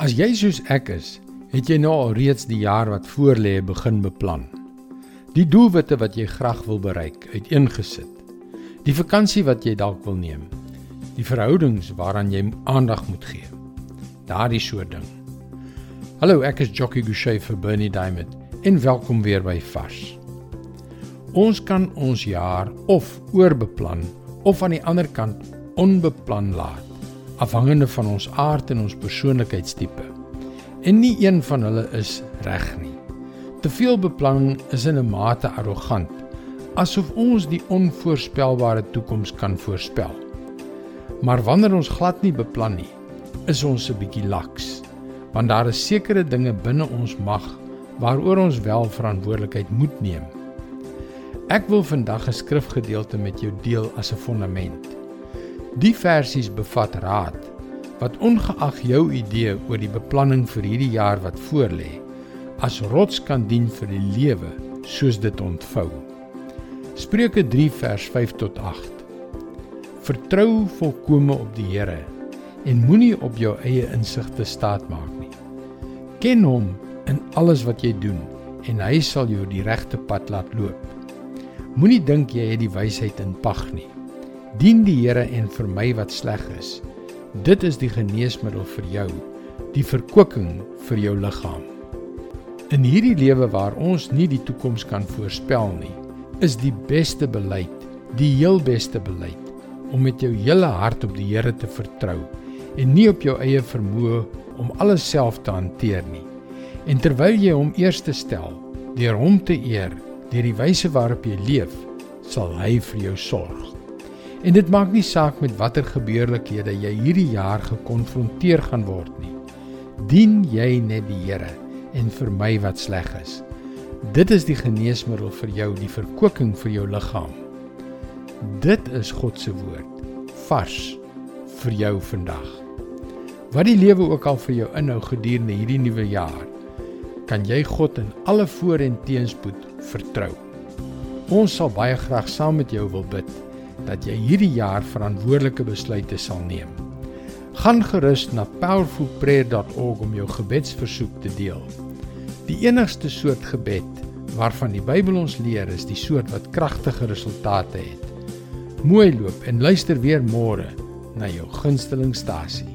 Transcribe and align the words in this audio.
As 0.00 0.14
jy 0.16 0.30
soos 0.32 0.62
ek 0.72 0.86
is, 0.94 1.18
het 1.52 1.68
jy 1.68 1.76
nou 1.82 1.90
al 1.92 2.14
reeds 2.16 2.46
die 2.48 2.62
jaar 2.62 2.88
wat 2.88 3.04
voorlê 3.04 3.58
begin 3.60 3.98
beplan. 4.00 4.46
Die 5.34 5.44
doelwitte 5.44 5.98
wat 6.00 6.16
jy 6.16 6.24
graag 6.24 6.62
wil 6.64 6.80
bereik, 6.80 7.26
uiteengesit. 7.34 8.08
Die 8.86 8.96
vakansie 8.96 9.44
wat 9.44 9.68
jy 9.68 9.74
dalk 9.76 10.00
wil 10.08 10.16
neem. 10.16 10.46
Die 11.18 11.26
verhoudings 11.28 11.92
waaraan 12.00 12.32
jy 12.32 12.46
aandag 12.72 13.04
moet 13.12 13.28
gee. 13.28 13.44
Daardie 14.24 14.62
soort 14.64 14.94
ding. 14.96 15.04
Hallo, 16.24 16.40
ek 16.48 16.64
is 16.64 16.72
Jockey 16.72 17.04
Gouchee 17.04 17.36
vir 17.36 17.60
Bernie 17.60 17.92
Diamond 17.92 18.32
en 18.64 18.80
welkom 18.80 19.20
weer 19.20 19.44
by 19.44 19.58
Vars. 19.74 20.14
Ons 21.36 21.60
kan 21.60 21.90
ons 22.00 22.24
jaar 22.24 22.72
of 22.88 23.18
oorbeplan 23.36 24.08
of 24.48 24.64
aan 24.64 24.80
die 24.80 24.86
ander 24.88 25.12
kant 25.12 25.44
onbeplan 25.76 26.54
laat 26.56 26.89
afhangende 27.40 27.86
van 27.88 28.06
ons 28.06 28.28
aard 28.36 28.70
en 28.70 28.82
ons 28.84 28.96
persoonlikheidstipe. 29.00 30.04
En 30.84 31.00
nie 31.00 31.16
een 31.24 31.42
van 31.42 31.64
hulle 31.64 31.86
is 31.96 32.20
reg 32.44 32.66
nie. 32.80 32.92
Te 33.60 33.68
veel 33.72 33.98
beplanning 34.00 34.60
is 34.76 34.84
in 34.84 34.98
'n 34.98 35.10
mate 35.10 35.48
arrogant, 35.48 36.10
asof 36.74 37.10
ons 37.14 37.48
die 37.48 37.62
onvoorspelbare 37.68 38.84
toekoms 38.90 39.34
kan 39.34 39.58
voorspel. 39.58 40.10
Maar 41.22 41.42
wanneer 41.42 41.74
ons 41.74 41.88
glad 41.88 42.22
nie 42.22 42.32
beplan 42.32 42.74
nie, 42.74 42.88
is 43.46 43.64
ons 43.64 43.90
'n 43.90 43.98
bietjie 43.98 44.26
laks, 44.26 44.82
want 45.32 45.48
daar 45.48 45.68
is 45.68 45.86
sekere 45.86 46.24
dinge 46.24 46.52
binne 46.52 46.88
ons 46.88 47.16
mag 47.16 47.58
waaroor 47.98 48.36
ons 48.36 48.60
wel 48.60 48.84
verantwoordelikheid 48.84 49.70
moet 49.70 50.00
neem. 50.00 50.22
Ek 51.48 51.68
wil 51.68 51.82
vandag 51.82 52.28
'n 52.28 52.32
skrifgedeelte 52.32 53.18
met 53.18 53.40
jou 53.40 53.52
deel 53.62 53.92
as 53.96 54.12
'n 54.12 54.16
fondament. 54.16 54.99
Die 55.78 55.92
versies 55.94 56.48
bevat 56.50 56.96
raad 56.98 57.36
wat 58.00 58.16
ongeag 58.18 58.80
jou 58.82 59.04
idee 59.14 59.52
oor 59.68 59.78
die 59.78 59.90
beplanning 59.92 60.42
vir 60.50 60.64
hierdie 60.66 60.88
jaar 60.96 61.20
wat 61.22 61.36
voorlê, 61.46 62.00
as 62.66 62.80
rots 62.90 63.20
kan 63.22 63.44
dien 63.46 63.68
vir 63.76 63.92
die 63.92 64.00
lewe 64.16 64.50
soos 64.82 65.20
dit 65.22 65.42
ontvou. 65.44 65.86
Spreuke 66.98 67.44
3 67.46 67.68
vers 67.82 68.08
5 68.16 68.34
tot 68.40 68.58
8. 68.58 69.04
Vertrou 70.08 70.66
volkome 70.80 71.36
op 71.38 71.54
die 71.54 71.68
Here 71.70 72.00
en 72.66 72.82
moenie 72.88 73.14
op 73.22 73.38
jou 73.38 73.54
eie 73.62 73.86
insigte 73.94 74.48
staatmaak 74.48 75.12
nie. 75.20 75.30
Ken 76.18 76.42
hom 76.48 76.72
in 77.06 77.22
alles 77.38 77.62
wat 77.68 77.86
jy 77.86 77.94
doen 78.02 78.18
en 78.66 78.82
hy 78.82 78.98
sal 79.04 79.30
jou 79.30 79.46
die 79.46 79.62
regte 79.62 80.00
pad 80.10 80.34
laat 80.34 80.50
loop. 80.58 80.82
Moenie 81.78 82.02
dink 82.02 82.34
jy 82.34 82.56
het 82.56 82.64
die 82.64 82.74
wysheid 82.74 83.22
in 83.22 83.38
pag 83.38 83.68
nie. 83.70 83.86
Dien 84.58 84.80
die 84.82 84.96
Here 85.04 85.22
en 85.30 85.46
vermy 85.54 85.92
wat 85.94 86.10
sleg 86.10 86.40
is. 86.58 86.80
Dit 87.46 87.62
is 87.62 87.76
die 87.78 87.90
geneesmiddel 87.92 88.64
vir 88.66 88.88
jou, 88.90 89.06
die 89.76 89.84
verkwikking 89.86 90.64
vir 90.88 90.98
jou 90.98 91.12
liggaam. 91.14 91.62
In 92.74 92.82
hierdie 92.82 93.14
lewe 93.14 93.46
waar 93.52 93.76
ons 93.78 94.08
nie 94.10 94.26
die 94.26 94.40
toekoms 94.48 94.82
kan 94.90 95.06
voorspel 95.14 95.70
nie, 95.78 95.94
is 96.42 96.58
die 96.58 96.74
beste 96.90 97.30
beleid, 97.30 97.70
die 98.18 98.32
heel 98.40 98.58
beste 98.58 98.98
beleid 98.98 99.38
om 99.94 100.02
met 100.06 100.22
jou 100.22 100.32
hele 100.34 100.66
hart 100.82 101.06
op 101.06 101.14
die 101.14 101.28
Here 101.30 101.54
te 101.54 101.70
vertrou 101.70 102.18
en 102.78 102.94
nie 102.94 103.06
op 103.10 103.22
jou 103.22 103.36
eie 103.42 103.62
vermoë 103.62 104.24
om 104.58 104.74
alles 104.82 105.06
self 105.06 105.38
te 105.46 105.54
hanteer 105.54 106.02
nie. 106.10 106.26
En 106.90 106.98
terwyl 106.98 107.38
jy 107.38 107.54
hom 107.54 107.70
eerste 107.78 108.14
stel, 108.14 108.50
deur 108.98 109.18
hom 109.18 109.38
te 109.46 109.54
eer, 109.54 109.94
deur 110.30 110.46
die 110.46 110.58
wyse 110.58 110.90
waarop 110.90 111.26
jy 111.26 111.38
leef, 111.46 111.74
sal 112.26 112.50
hy 112.58 112.80
vir 112.90 113.06
jou 113.10 113.20
sorg. 113.30 113.79
En 114.40 114.54
dit 114.56 114.68
maak 114.72 114.88
nie 114.88 115.04
saak 115.04 115.36
met 115.44 115.52
watter 115.58 115.84
gebeurlikhede 115.84 116.72
jy 116.72 116.94
hierdie 116.96 117.28
jaar 117.34 117.60
gekonfronteer 117.60 118.62
gaan 118.70 118.86
word 118.88 119.12
nie. 119.20 119.34
Dien 120.08 120.38
jy 120.48 120.78
net 120.80 121.04
die 121.10 121.18
Here 121.26 121.50
en 121.92 122.08
vermy 122.16 122.54
wat 122.62 122.80
sleg 122.80 123.08
is. 123.18 123.42
Dit 124.16 124.32
is 124.32 124.46
die 124.48 124.56
geneesmiddel 124.56 125.28
vir 125.42 125.52
jou, 125.58 125.66
die 125.76 125.90
verkwikking 125.92 126.54
vir 126.56 126.72
jou 126.72 126.86
liggaam. 126.88 127.34
Dit 128.64 128.88
is 128.96 129.10
God 129.12 129.36
se 129.36 129.52
woord, 129.52 130.00
vars 130.46 130.78
vir 131.60 131.76
jou 131.82 131.92
vandag. 132.08 132.48
Wat 133.52 133.68
die 133.68 133.76
lewe 133.76 134.08
ook 134.14 134.24
al 134.30 134.40
vir 134.40 134.56
jou 134.62 134.70
inhou 134.80 135.02
gedurende 135.04 135.58
hierdie 135.58 135.82
nuwe 135.84 136.08
jaar, 136.08 136.40
kan 137.28 137.44
jy 137.44 137.60
God 137.68 138.00
in 138.00 138.08
alle 138.24 138.48
voor 138.48 138.80
en 138.80 138.96
teenspoed 139.04 139.68
vertrou. 139.92 140.32
Ons 141.28 141.60
sal 141.60 141.68
baie 141.76 142.00
graag 142.08 142.32
saam 142.32 142.56
met 142.62 142.72
jou 142.72 142.88
wil 142.88 143.04
bid 143.12 143.28
dat 143.86 144.06
jy 144.08 144.16
hierdie 144.16 144.52
jaar 144.56 144.84
verantwoordelike 144.92 145.64
besluite 145.64 146.18
sal 146.18 146.40
neem. 146.48 146.68
Gaan 147.60 147.82
gerus 147.84 148.26
na 148.32 148.46
powerfulprayer.org 148.60 150.02
om 150.04 150.14
jou 150.16 150.26
gebedsversoek 150.28 151.20
te 151.24 151.32
deel. 151.36 151.62
Die 152.48 152.58
enigste 152.66 153.10
soort 153.12 153.42
gebed 153.52 154.04
waarvan 154.36 154.72
die 154.72 154.82
Bybel 154.84 155.18
ons 155.20 155.38
leer 155.42 155.68
is 155.72 155.86
die 155.88 155.98
soort 155.98 156.30
wat 156.32 156.50
kragtige 156.54 157.08
resultate 157.10 157.82
het. 157.82 158.06
Mooi 158.86 159.10
loop 159.12 159.44
en 159.50 159.60
luister 159.60 159.98
weer 160.00 160.22
môre 160.24 160.70
na 161.18 161.28
jou 161.28 161.48
gunstelingstasie. 161.60 162.68